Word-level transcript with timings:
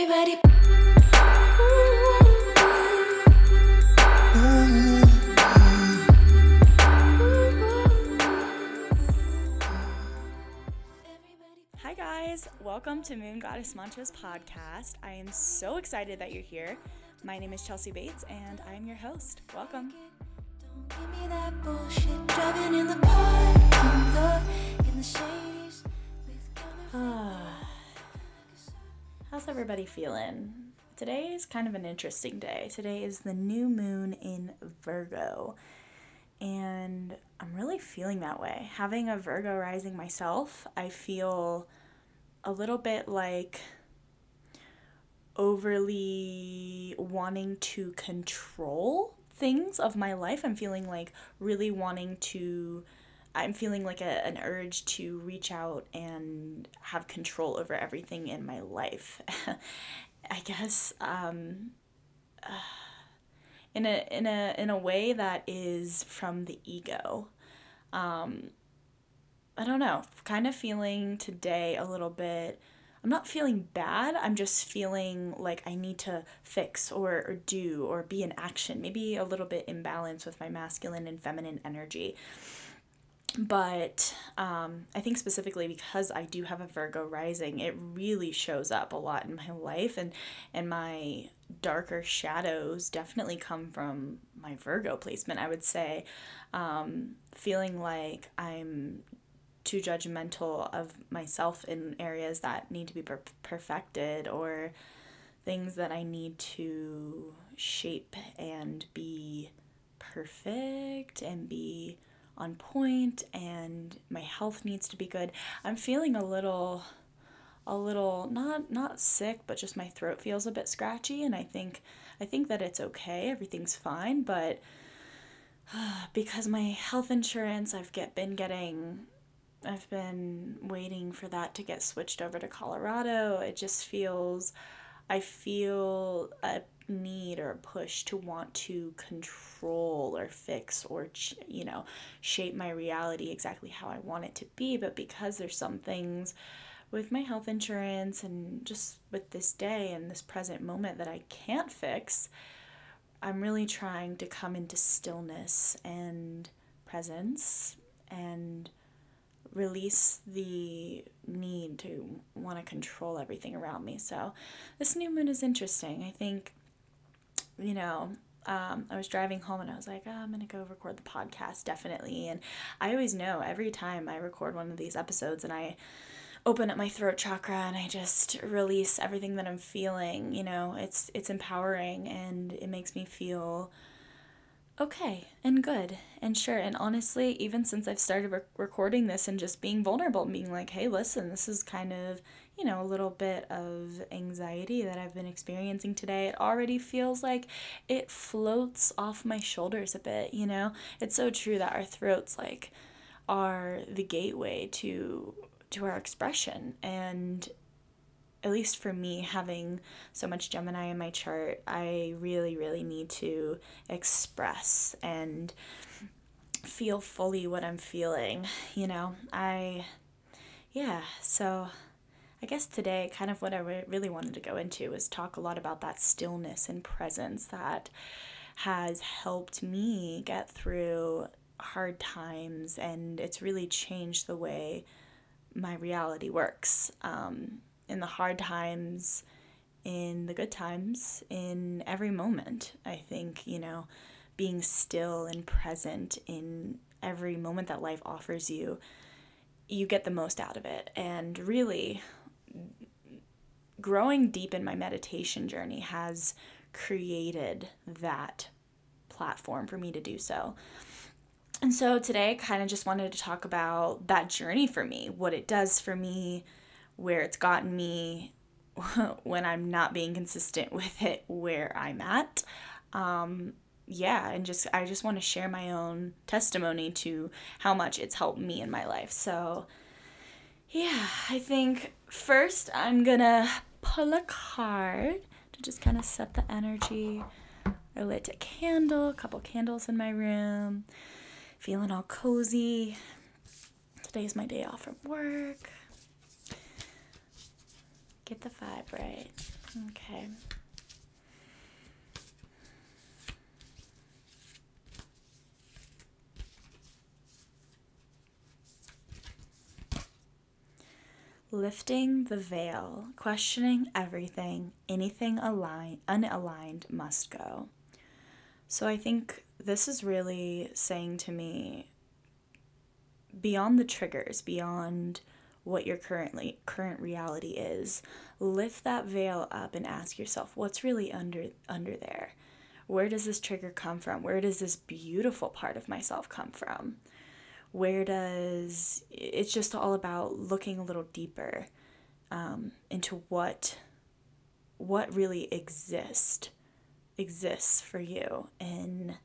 Everybody. 0.00 0.38
Hi, 11.78 11.94
guys. 11.94 12.48
Welcome 12.62 13.02
to 13.02 13.16
Moon 13.16 13.40
Goddess 13.40 13.74
Mantras 13.74 14.12
podcast. 14.12 14.94
I 15.02 15.10
am 15.14 15.32
so 15.32 15.78
excited 15.78 16.20
that 16.20 16.32
you're 16.32 16.44
here. 16.44 16.78
My 17.24 17.36
name 17.36 17.52
is 17.52 17.62
Chelsea 17.62 17.90
Bates, 17.90 18.24
and 18.30 18.62
I'm 18.72 18.86
your 18.86 18.96
host. 18.96 19.42
Welcome. 19.52 19.92
How's 29.30 29.46
everybody 29.46 29.84
feeling? 29.84 30.54
Today 30.96 31.34
is 31.34 31.44
kind 31.44 31.68
of 31.68 31.74
an 31.74 31.84
interesting 31.84 32.38
day. 32.38 32.70
Today 32.74 33.04
is 33.04 33.18
the 33.18 33.34
new 33.34 33.68
moon 33.68 34.14
in 34.14 34.52
Virgo, 34.80 35.54
and 36.40 37.14
I'm 37.38 37.54
really 37.54 37.78
feeling 37.78 38.20
that 38.20 38.40
way. 38.40 38.70
Having 38.76 39.10
a 39.10 39.18
Virgo 39.18 39.54
rising 39.54 39.94
myself, 39.94 40.66
I 40.78 40.88
feel 40.88 41.66
a 42.42 42.52
little 42.52 42.78
bit 42.78 43.06
like 43.06 43.60
overly 45.36 46.94
wanting 46.96 47.58
to 47.58 47.90
control 47.92 49.14
things 49.34 49.78
of 49.78 49.94
my 49.94 50.14
life. 50.14 50.40
I'm 50.42 50.56
feeling 50.56 50.88
like 50.88 51.12
really 51.38 51.70
wanting 51.70 52.16
to 52.16 52.82
I'm 53.38 53.52
feeling 53.52 53.84
like 53.84 54.00
a, 54.00 54.26
an 54.26 54.38
urge 54.42 54.84
to 54.86 55.18
reach 55.20 55.52
out 55.52 55.86
and 55.94 56.66
have 56.80 57.06
control 57.06 57.56
over 57.56 57.72
everything 57.72 58.26
in 58.26 58.44
my 58.44 58.60
life. 58.60 59.22
I 60.30 60.40
guess 60.40 60.92
um, 61.00 61.70
uh, 62.42 62.50
in 63.74 63.86
a 63.86 64.06
in 64.10 64.26
a 64.26 64.54
in 64.58 64.70
a 64.70 64.76
way 64.76 65.12
that 65.12 65.44
is 65.46 66.02
from 66.04 66.46
the 66.46 66.58
ego. 66.64 67.28
Um, 67.92 68.50
I 69.56 69.64
don't 69.64 69.78
know. 69.78 70.02
Kind 70.24 70.46
of 70.46 70.54
feeling 70.54 71.16
today 71.16 71.76
a 71.76 71.84
little 71.84 72.10
bit. 72.10 72.60
I'm 73.04 73.10
not 73.10 73.28
feeling 73.28 73.68
bad. 73.72 74.16
I'm 74.16 74.34
just 74.34 74.64
feeling 74.64 75.32
like 75.38 75.62
I 75.64 75.76
need 75.76 75.98
to 75.98 76.24
fix 76.42 76.90
or, 76.90 77.24
or 77.26 77.36
do 77.46 77.86
or 77.88 78.02
be 78.02 78.24
in 78.24 78.34
action. 78.36 78.80
Maybe 78.80 79.14
a 79.14 79.24
little 79.24 79.46
bit 79.46 79.64
imbalance 79.68 80.26
with 80.26 80.40
my 80.40 80.48
masculine 80.48 81.06
and 81.06 81.22
feminine 81.22 81.60
energy 81.64 82.16
but 83.38 84.16
um, 84.36 84.86
I 84.96 85.00
think 85.00 85.16
specifically 85.16 85.68
because 85.68 86.10
I 86.10 86.24
do 86.24 86.42
have 86.42 86.60
a 86.60 86.66
Virgo 86.66 87.06
rising, 87.06 87.60
it 87.60 87.76
really 87.78 88.32
shows 88.32 88.72
up 88.72 88.92
a 88.92 88.96
lot 88.96 89.26
in 89.26 89.36
my 89.36 89.50
life, 89.50 89.96
and 89.96 90.12
and 90.52 90.68
my 90.68 91.30
darker 91.62 92.02
shadows 92.02 92.90
definitely 92.90 93.36
come 93.36 93.70
from 93.70 94.18
my 94.42 94.56
Virgo 94.56 94.96
placement. 94.96 95.38
I 95.38 95.48
would 95.48 95.62
say, 95.62 96.04
um, 96.52 97.12
feeling 97.32 97.80
like 97.80 98.28
I'm 98.36 99.04
too 99.62 99.80
judgmental 99.80 100.72
of 100.74 100.94
myself 101.10 101.64
in 101.66 101.94
areas 102.00 102.40
that 102.40 102.70
need 102.72 102.88
to 102.88 102.94
be 102.94 103.02
per- 103.02 103.20
perfected 103.42 104.26
or 104.26 104.72
things 105.44 105.76
that 105.76 105.92
I 105.92 106.02
need 106.02 106.38
to 106.38 107.34
shape 107.54 108.16
and 108.38 108.84
be 108.94 109.50
perfect 109.98 111.22
and 111.22 111.48
be 111.48 111.98
on 112.38 112.54
point 112.54 113.24
and 113.34 113.98
my 114.08 114.20
health 114.20 114.64
needs 114.64 114.88
to 114.88 114.96
be 114.96 115.06
good. 115.06 115.32
I'm 115.64 115.76
feeling 115.76 116.16
a 116.16 116.24
little 116.24 116.84
a 117.66 117.76
little 117.76 118.30
not 118.32 118.70
not 118.70 118.98
sick, 118.98 119.40
but 119.46 119.58
just 119.58 119.76
my 119.76 119.88
throat 119.88 120.22
feels 120.22 120.46
a 120.46 120.52
bit 120.52 120.68
scratchy 120.68 121.22
and 121.22 121.34
I 121.34 121.42
think 121.42 121.82
I 122.20 122.24
think 122.24 122.48
that 122.48 122.62
it's 122.62 122.80
okay. 122.80 123.28
Everything's 123.30 123.76
fine, 123.76 124.22
but 124.22 124.60
because 126.14 126.48
my 126.48 126.70
health 126.70 127.10
insurance 127.10 127.74
I've 127.74 127.92
get 127.92 128.14
been 128.14 128.34
getting 128.34 129.00
I've 129.66 129.90
been 129.90 130.56
waiting 130.62 131.10
for 131.10 131.26
that 131.28 131.54
to 131.56 131.62
get 131.64 131.82
switched 131.82 132.22
over 132.22 132.38
to 132.38 132.46
Colorado. 132.48 133.38
It 133.38 133.56
just 133.56 133.86
feels 133.86 134.52
I 135.10 135.20
feel 135.20 136.30
a 136.42 136.62
need 136.88 137.38
or 137.38 137.50
a 137.50 137.56
push 137.56 138.02
to 138.04 138.16
want 138.16 138.52
to 138.54 138.92
control 138.96 140.16
or 140.16 140.28
fix 140.28 140.84
or 140.86 141.08
you 141.46 141.64
know 141.64 141.84
shape 142.20 142.54
my 142.54 142.70
reality 142.70 143.30
exactly 143.30 143.68
how 143.68 143.88
I 143.88 143.98
want 143.98 144.24
it 144.24 144.34
to 144.36 144.46
be 144.56 144.76
but 144.76 144.96
because 144.96 145.36
there's 145.36 145.56
some 145.56 145.78
things 145.78 146.34
with 146.90 147.12
my 147.12 147.20
health 147.20 147.48
insurance 147.48 148.22
and 148.24 148.64
just 148.64 148.96
with 149.10 149.30
this 149.30 149.52
day 149.52 149.92
and 149.92 150.10
this 150.10 150.22
present 150.22 150.62
moment 150.62 150.96
that 150.98 151.08
I 151.08 151.22
can't 151.28 151.70
fix 151.70 152.30
I'm 153.22 153.40
really 153.40 153.66
trying 153.66 154.16
to 154.18 154.26
come 154.26 154.54
into 154.54 154.76
stillness 154.76 155.76
and 155.84 156.48
presence 156.86 157.76
and 158.10 158.70
release 159.52 160.20
the 160.26 161.04
need 161.26 161.78
to 161.80 162.20
want 162.34 162.58
to 162.58 162.64
control 162.64 163.18
everything 163.18 163.56
around 163.56 163.84
me. 163.84 163.98
So, 163.98 164.32
this 164.78 164.94
new 164.94 165.12
moon 165.12 165.28
is 165.28 165.42
interesting. 165.42 166.04
I 166.04 166.10
think 166.10 166.52
you 167.58 167.74
know, 167.74 168.10
um, 168.46 168.86
I 168.90 168.96
was 168.96 169.08
driving 169.08 169.40
home 169.40 169.60
and 169.60 169.70
I 169.70 169.76
was 169.76 169.86
like, 169.86 170.02
oh, 170.06 170.10
I'm 170.10 170.28
going 170.28 170.40
to 170.40 170.46
go 170.46 170.66
record 170.68 170.96
the 170.96 171.02
podcast, 171.02 171.64
definitely. 171.64 172.28
And 172.28 172.40
I 172.80 172.92
always 172.92 173.14
know 173.14 173.42
every 173.44 173.70
time 173.70 174.08
I 174.08 174.16
record 174.16 174.54
one 174.54 174.70
of 174.70 174.76
these 174.78 174.96
episodes 174.96 175.44
and 175.44 175.52
I 175.52 175.76
open 176.46 176.70
up 176.70 176.76
my 176.78 176.88
throat 176.88 177.18
chakra 177.18 177.54
and 177.54 177.76
I 177.76 177.88
just 177.88 178.40
release 178.42 178.98
everything 178.98 179.36
that 179.36 179.46
I'm 179.46 179.58
feeling, 179.58 180.34
you 180.34 180.42
know, 180.42 180.76
it's 180.78 181.10
it's 181.12 181.28
empowering 181.28 182.08
and 182.08 182.52
it 182.54 182.68
makes 182.68 182.94
me 182.94 183.04
feel 183.04 183.70
okay 184.80 185.26
and 185.42 185.62
good 185.62 185.98
and 186.20 186.36
sure. 186.36 186.58
And 186.58 186.76
honestly, 186.76 187.32
even 187.32 187.64
since 187.64 187.86
I've 187.86 187.98
started 187.98 188.30
re- 188.30 188.40
recording 188.56 189.06
this 189.06 189.28
and 189.28 189.38
just 189.38 189.60
being 189.60 189.82
vulnerable, 189.82 190.24
being 190.24 190.50
like, 190.50 190.70
hey, 190.70 190.88
listen, 190.88 191.28
this 191.28 191.48
is 191.48 191.62
kind 191.62 191.92
of, 191.92 192.20
you 192.56 192.64
know, 192.64 192.82
a 192.82 192.84
little 192.84 193.10
bit 193.10 193.46
of 193.50 194.02
anxiety 194.10 194.82
that 194.82 194.98
I've 194.98 195.14
been 195.14 195.26
experiencing 195.26 195.94
today, 195.94 196.28
it 196.28 196.40
already 196.40 196.78
feels 196.78 197.22
like 197.22 197.46
it 197.88 198.10
floats 198.10 198.92
off 198.98 199.24
my 199.24 199.38
shoulders 199.38 199.94
a 199.94 200.00
bit, 200.00 200.34
you 200.34 200.46
know? 200.46 200.72
It's 201.00 201.16
so 201.16 201.30
true 201.30 201.58
that 201.58 201.74
our 201.74 201.84
throats 201.84 202.38
like 202.38 202.72
are 203.28 203.80
the 203.88 204.02
gateway 204.02 204.68
to 204.72 205.34
to 205.70 205.84
our 205.84 205.96
expression 205.98 206.74
and 206.82 207.50
at 208.42 208.50
least 208.50 208.78
for 208.78 208.92
me 208.92 209.20
having 209.20 209.80
so 210.12 210.26
much 210.26 210.50
Gemini 210.50 210.86
in 210.86 210.98
my 210.98 211.10
chart, 211.10 211.62
I 211.66 212.14
really 212.18 212.56
really 212.56 212.84
need 212.84 213.08
to 213.10 213.58
express 213.88 214.94
and 215.02 215.52
feel 216.62 217.00
fully 217.00 217.46
what 217.46 217.64
I'm 217.64 217.78
feeling, 217.78 218.46
you 218.74 218.86
know? 218.86 219.14
I 219.32 219.86
yeah, 220.72 221.00
so 221.20 221.68
I 222.42 222.46
guess 222.46 222.66
today, 222.66 223.10
kind 223.12 223.30
of 223.30 223.42
what 223.42 223.52
I 223.52 223.58
really 223.88 224.08
wanted 224.08 224.34
to 224.34 224.40
go 224.40 224.56
into 224.56 224.92
is 224.94 225.08
talk 225.08 225.36
a 225.36 225.40
lot 225.40 225.58
about 225.58 225.80
that 225.80 226.00
stillness 226.00 226.68
and 226.68 226.84
presence 226.84 227.46
that 227.46 227.90
has 228.56 229.00
helped 229.00 229.62
me 229.62 230.22
get 230.24 230.48
through 230.48 231.26
hard 231.58 231.98
times, 231.98 232.78
and 232.78 233.18
it's 233.18 233.42
really 233.42 233.66
changed 233.66 234.26
the 234.26 234.36
way 234.36 234.84
my 235.54 235.74
reality 235.74 236.30
works. 236.30 236.92
Um, 237.02 237.58
in 237.88 238.00
the 238.00 238.06
hard 238.06 238.38
times, 238.38 239.24
in 239.84 240.26
the 240.26 240.34
good 240.34 240.50
times, 240.50 241.22
in 241.30 241.82
every 241.86 242.10
moment, 242.10 242.72
I 242.84 242.96
think, 242.96 243.46
you 243.46 243.58
know, 243.58 243.86
being 244.36 244.62
still 244.62 245.26
and 245.26 245.46
present 245.46 246.18
in 246.26 246.78
every 247.02 247.36
moment 247.36 247.68
that 247.68 247.82
life 247.82 248.02
offers 248.04 248.50
you, 248.50 248.78
you 249.68 249.86
get 249.86 250.04
the 250.04 250.10
most 250.10 250.40
out 250.40 250.56
of 250.56 250.64
it. 250.64 250.90
And 250.96 251.38
really, 251.38 252.02
growing 253.80 254.30
deep 254.30 254.54
in 254.54 254.64
my 254.64 254.74
meditation 254.74 255.48
journey 255.48 255.80
has 255.80 256.34
created 256.72 257.68
that 257.86 258.48
platform 259.08 259.66
for 259.66 259.78
me 259.78 259.90
to 259.92 260.00
do 260.00 260.18
so. 260.18 260.54
And 261.60 261.74
so 261.74 261.98
today, 261.98 262.30
I 262.30 262.34
kind 262.34 262.62
of 262.62 262.68
just 262.68 262.86
wanted 262.86 263.10
to 263.12 263.18
talk 263.18 263.44
about 263.44 264.06
that 264.06 264.28
journey 264.28 264.66
for 264.66 264.84
me, 264.84 265.08
what 265.08 265.34
it 265.34 265.48
does 265.48 265.80
for 265.80 265.96
me, 265.96 266.44
where 266.98 267.20
it's 267.20 267.36
gotten 267.36 267.74
me 267.74 268.34
when 269.22 269.46
I'm 269.46 269.70
not 269.70 269.94
being 269.94 270.14
consistent 270.14 270.72
with 270.72 271.00
it, 271.00 271.24
where 271.28 271.72
I'm 271.76 272.00
at. 272.00 272.42
Um, 272.92 273.54
yeah, 273.86 274.30
and 274.30 274.44
just 274.44 274.66
I 274.74 274.84
just 274.84 275.04
want 275.04 275.16
to 275.16 275.20
share 275.20 275.48
my 275.48 275.70
own 275.70 276.14
testimony 276.26 276.90
to 276.90 277.30
how 277.60 277.72
much 277.72 277.98
it's 277.98 278.16
helped 278.16 278.38
me 278.38 278.60
in 278.60 278.70
my 278.70 278.84
life. 278.84 279.10
So, 279.12 279.66
yeah, 280.70 281.06
I 281.30 281.38
think 281.38 281.94
first 282.10 282.68
I'm 282.74 283.04
gonna 283.04 283.48
pull 283.80 284.12
a 284.12 284.22
card 284.26 285.20
to 285.52 285.62
just 285.62 285.80
kind 285.80 285.96
of 285.96 286.04
set 286.04 286.34
the 286.34 286.44
energy. 286.50 287.22
I 287.96 288.02
lit 288.02 288.28
a 288.28 288.36
candle, 288.36 289.08
a 289.08 289.14
couple 289.14 289.40
candles 289.40 289.88
in 289.88 289.96
my 289.96 290.10
room, 290.10 290.84
feeling 291.58 291.90
all 291.90 292.02
cozy. 292.02 292.96
Today's 294.02 294.36
my 294.36 294.46
day 294.46 294.64
off 294.64 294.82
from 294.82 294.96
work. 295.04 295.70
Get 298.28 298.42
the 298.42 298.50
vibe 298.50 298.92
right. 298.92 299.30
Okay. 299.88 300.26
Lifting 311.50 312.24
the 312.24 312.36
veil, 312.36 313.06
questioning 313.16 313.86
everything, 313.94 314.72
anything 314.90 315.38
align, 315.38 316.00
unaligned 316.06 316.90
must 316.90 317.30
go. 317.30 317.70
So 318.66 318.86
I 318.86 318.98
think 318.98 319.46
this 319.58 319.88
is 319.88 320.04
really 320.04 320.70
saying 320.74 321.16
to 321.18 321.32
me 321.32 321.92
beyond 323.40 323.78
the 323.78 323.84
triggers, 323.84 324.42
beyond 324.42 325.22
what 325.68 325.86
your 325.86 325.96
currently 325.96 326.58
current 326.66 327.00
reality 327.00 327.50
is, 327.50 328.02
lift 328.40 328.84
that 328.84 329.06
veil 329.06 329.48
up 329.50 329.74
and 329.74 329.86
ask 329.86 330.18
yourself 330.18 330.56
what's 330.56 330.84
really 330.84 331.12
under 331.12 331.46
under 331.68 331.96
there. 331.96 332.32
Where 332.86 333.08
does 333.08 333.26
this 333.26 333.40
trigger 333.40 333.70
come 333.70 333.98
from? 334.00 334.22
Where 334.22 334.40
does 334.40 334.60
this 334.60 334.76
beautiful 334.76 335.48
part 335.50 335.76
of 335.76 335.88
myself 335.88 336.28
come 336.28 336.50
from? 336.50 336.96
where 337.72 338.04
does 338.04 339.04
it's 339.10 339.52
just 339.52 339.74
all 339.74 339.94
about 339.94 340.38
looking 340.38 340.78
a 340.78 340.84
little 340.84 341.06
deeper 341.12 341.66
um, 342.30 342.72
into 342.90 343.22
what 343.28 343.78
what 344.78 345.14
really 345.14 345.48
exist 345.52 346.50
exists 347.18 347.80
for 347.80 348.00
you 348.00 348.48
and 348.60 349.16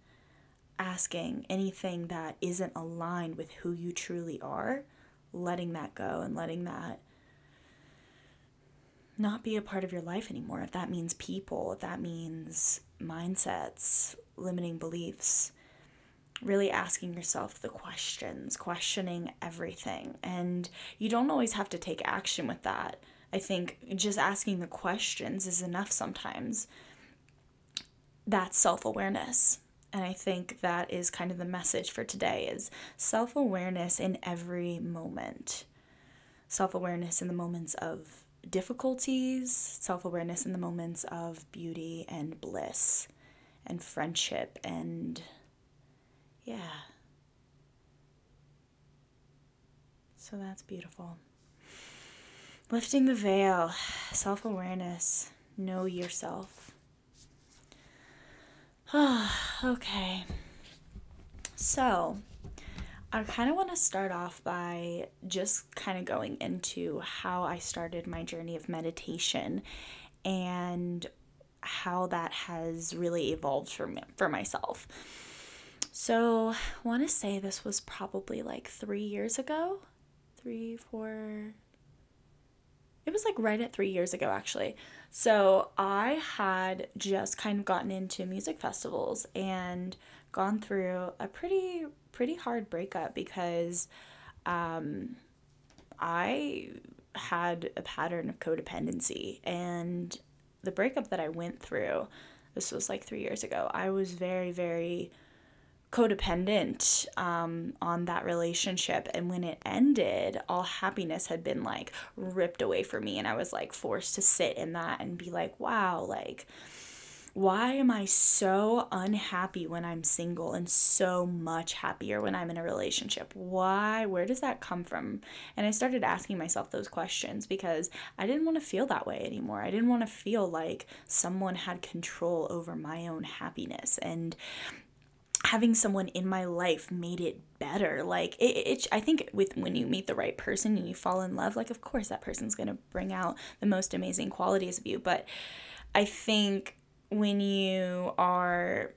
asking 0.79 1.45
anything 1.49 2.07
that 2.07 2.35
isn't 2.41 2.73
aligned 2.75 3.35
with 3.35 3.51
who 3.51 3.71
you 3.71 3.91
truly 3.91 4.41
are 4.41 4.83
letting 5.33 5.73
that 5.73 5.95
go 5.95 6.21
and 6.21 6.35
letting 6.35 6.63
that 6.63 6.99
not 9.17 9.43
be 9.43 9.55
a 9.55 9.61
part 9.61 9.83
of 9.83 9.91
your 9.91 10.01
life 10.01 10.29
anymore 10.29 10.61
if 10.61 10.71
that 10.71 10.89
means 10.89 11.13
people 11.15 11.73
if 11.73 11.79
that 11.79 12.01
means 12.01 12.81
mindsets 13.01 14.15
limiting 14.37 14.77
beliefs 14.77 15.51
really 16.43 16.69
asking 16.69 17.13
yourself 17.13 17.61
the 17.61 17.69
questions, 17.69 18.57
questioning 18.57 19.31
everything. 19.41 20.15
And 20.23 20.69
you 20.97 21.09
don't 21.09 21.31
always 21.31 21.53
have 21.53 21.69
to 21.69 21.77
take 21.77 22.01
action 22.05 22.47
with 22.47 22.63
that. 22.63 23.01
I 23.31 23.39
think 23.39 23.77
just 23.95 24.17
asking 24.17 24.59
the 24.59 24.67
questions 24.67 25.47
is 25.47 25.61
enough 25.61 25.91
sometimes. 25.91 26.67
That's 28.27 28.57
self-awareness. 28.57 29.59
And 29.93 30.03
I 30.03 30.11
think 30.13 30.61
that 30.61 30.91
is 30.91 31.11
kind 31.11 31.29
of 31.29 31.37
the 31.37 31.45
message 31.45 31.91
for 31.91 32.03
today 32.03 32.49
is 32.51 32.71
self-awareness 32.97 33.99
in 33.99 34.17
every 34.23 34.79
moment. 34.79 35.65
Self-awareness 36.47 37.21
in 37.21 37.27
the 37.27 37.33
moments 37.33 37.75
of 37.75 38.25
difficulties, 38.49 39.55
self-awareness 39.55 40.47
in 40.47 40.51
the 40.51 40.57
moments 40.57 41.03
of 41.05 41.49
beauty 41.51 42.05
and 42.09 42.41
bliss 42.41 43.07
and 43.67 43.83
friendship 43.83 44.57
and 44.63 45.21
yeah. 46.43 46.57
So 50.17 50.37
that's 50.37 50.63
beautiful. 50.63 51.17
Lifting 52.71 53.05
the 53.05 53.13
veil, 53.13 53.71
self 54.11 54.43
awareness, 54.43 55.29
know 55.55 55.85
yourself. 55.85 56.72
okay. 59.63 60.23
So, 61.55 62.17
I 63.11 63.23
kind 63.23 63.49
of 63.49 63.55
want 63.55 63.69
to 63.71 63.75
start 63.75 64.11
off 64.11 64.43
by 64.43 65.07
just 65.25 65.73
kind 65.75 65.97
of 65.97 66.05
going 66.05 66.37
into 66.39 66.99
how 66.99 67.41
I 67.43 67.57
started 67.57 68.05
my 68.05 68.23
journey 68.23 68.55
of 68.55 68.69
meditation 68.69 69.63
and 70.23 71.07
how 71.61 72.05
that 72.07 72.33
has 72.33 72.95
really 72.95 73.31
evolved 73.31 73.69
for 73.71 73.87
me, 73.87 74.03
for 74.15 74.29
myself. 74.29 74.87
So, 75.91 76.49
I 76.49 76.55
want 76.87 77.01
to 77.01 77.09
say 77.09 77.39
this 77.39 77.65
was 77.65 77.79
probably 77.79 78.43
like 78.43 78.67
three 78.67 79.01
years 79.01 79.39
ago. 79.39 79.79
Three, 80.37 80.77
four. 80.77 81.53
It 83.05 83.11
was 83.11 83.25
like 83.25 83.35
right 83.37 83.59
at 83.59 83.73
three 83.73 83.89
years 83.89 84.13
ago, 84.13 84.27
actually. 84.27 84.75
So, 85.11 85.69
I 85.77 86.21
had 86.37 86.87
just 86.97 87.37
kind 87.37 87.59
of 87.59 87.65
gotten 87.65 87.91
into 87.91 88.25
music 88.25 88.59
festivals 88.59 89.25
and 89.35 89.95
gone 90.31 90.59
through 90.59 91.13
a 91.19 91.27
pretty, 91.27 91.85
pretty 92.11 92.35
hard 92.35 92.69
breakup 92.69 93.13
because 93.13 93.87
um, 94.45 95.17
I 95.99 96.69
had 97.15 97.69
a 97.77 97.81
pattern 97.81 98.29
of 98.29 98.39
codependency. 98.39 99.39
And 99.43 100.17
the 100.63 100.71
breakup 100.71 101.09
that 101.09 101.19
I 101.19 101.29
went 101.29 101.59
through, 101.59 102.07
this 102.55 102.71
was 102.71 102.89
like 102.89 103.03
three 103.03 103.21
years 103.21 103.43
ago, 103.43 103.69
I 103.73 103.89
was 103.91 104.13
very, 104.13 104.51
very 104.51 105.11
codependent 105.93 107.05
um, 107.17 107.73
on 107.79 108.05
that 108.05 108.25
relationship. 108.25 109.07
And 109.13 109.29
when 109.29 109.43
it 109.43 109.59
ended, 109.63 110.41
all 110.49 110.63
happiness 110.63 111.27
had 111.27 111.43
been 111.43 111.63
like 111.63 111.93
ripped 112.17 112.63
away 112.63 112.81
from 112.81 113.05
me. 113.05 113.19
And 113.19 113.27
I 113.27 113.35
was 113.35 113.53
like 113.53 113.73
forced 113.73 114.15
to 114.15 114.21
sit 114.21 114.57
in 114.57 114.73
that 114.73 114.99
and 115.01 115.19
be 115.19 115.29
like, 115.29 115.59
wow, 115.59 116.01
like, 116.03 116.47
why 117.35 117.73
am 117.73 117.89
I 117.89 118.05
so 118.05 118.87
unhappy 118.91 119.65
when 119.65 119.85
I'm 119.85 120.03
single 120.03 120.53
and 120.53 120.69
so 120.69 121.25
much 121.25 121.73
happier 121.73 122.21
when 122.21 122.35
I'm 122.35 122.49
in 122.49 122.57
a 122.57 122.63
relationship? 122.63 123.31
Why? 123.35 124.05
Where 124.05 124.25
does 124.25 124.39
that 124.41 124.61
come 124.61 124.83
from? 124.83 125.21
And 125.57 125.65
I 125.65 125.71
started 125.71 126.03
asking 126.03 126.37
myself 126.37 126.69
those 126.69 126.87
questions 126.87 127.47
because 127.47 127.89
I 128.19 128.27
didn't 128.27 128.45
want 128.45 128.59
to 128.59 128.65
feel 128.65 128.85
that 128.87 129.07
way 129.07 129.19
anymore. 129.25 129.61
I 129.61 129.71
didn't 129.71 129.89
want 129.89 130.01
to 130.01 130.07
feel 130.07 130.47
like 130.47 130.87
someone 131.07 131.55
had 131.55 131.81
control 131.81 132.47
over 132.51 132.75
my 132.75 133.07
own 133.07 133.23
happiness. 133.23 133.97
And 133.99 134.35
having 135.45 135.75
someone 135.75 136.07
in 136.09 136.27
my 136.27 136.45
life 136.45 136.91
made 136.91 137.19
it 137.19 137.41
better. 137.59 138.03
Like 138.03 138.35
it, 138.39 138.67
it 138.67 138.87
i 138.91 138.99
think 138.99 139.29
with 139.33 139.55
when 139.57 139.75
you 139.75 139.85
meet 139.85 140.07
the 140.07 140.15
right 140.15 140.37
person 140.37 140.77
and 140.77 140.87
you 140.87 140.95
fall 140.95 141.21
in 141.21 141.35
love 141.35 141.55
like 141.55 141.69
of 141.69 141.81
course 141.81 142.09
that 142.09 142.21
person's 142.21 142.55
going 142.55 142.67
to 142.67 142.77
bring 142.91 143.13
out 143.13 143.37
the 143.59 143.65
most 143.65 143.93
amazing 143.93 144.29
qualities 144.29 144.77
of 144.77 144.85
you. 144.85 144.99
But 144.99 145.27
i 145.95 146.05
think 146.05 146.77
when 147.09 147.39
you 147.39 148.13
are 148.17 148.91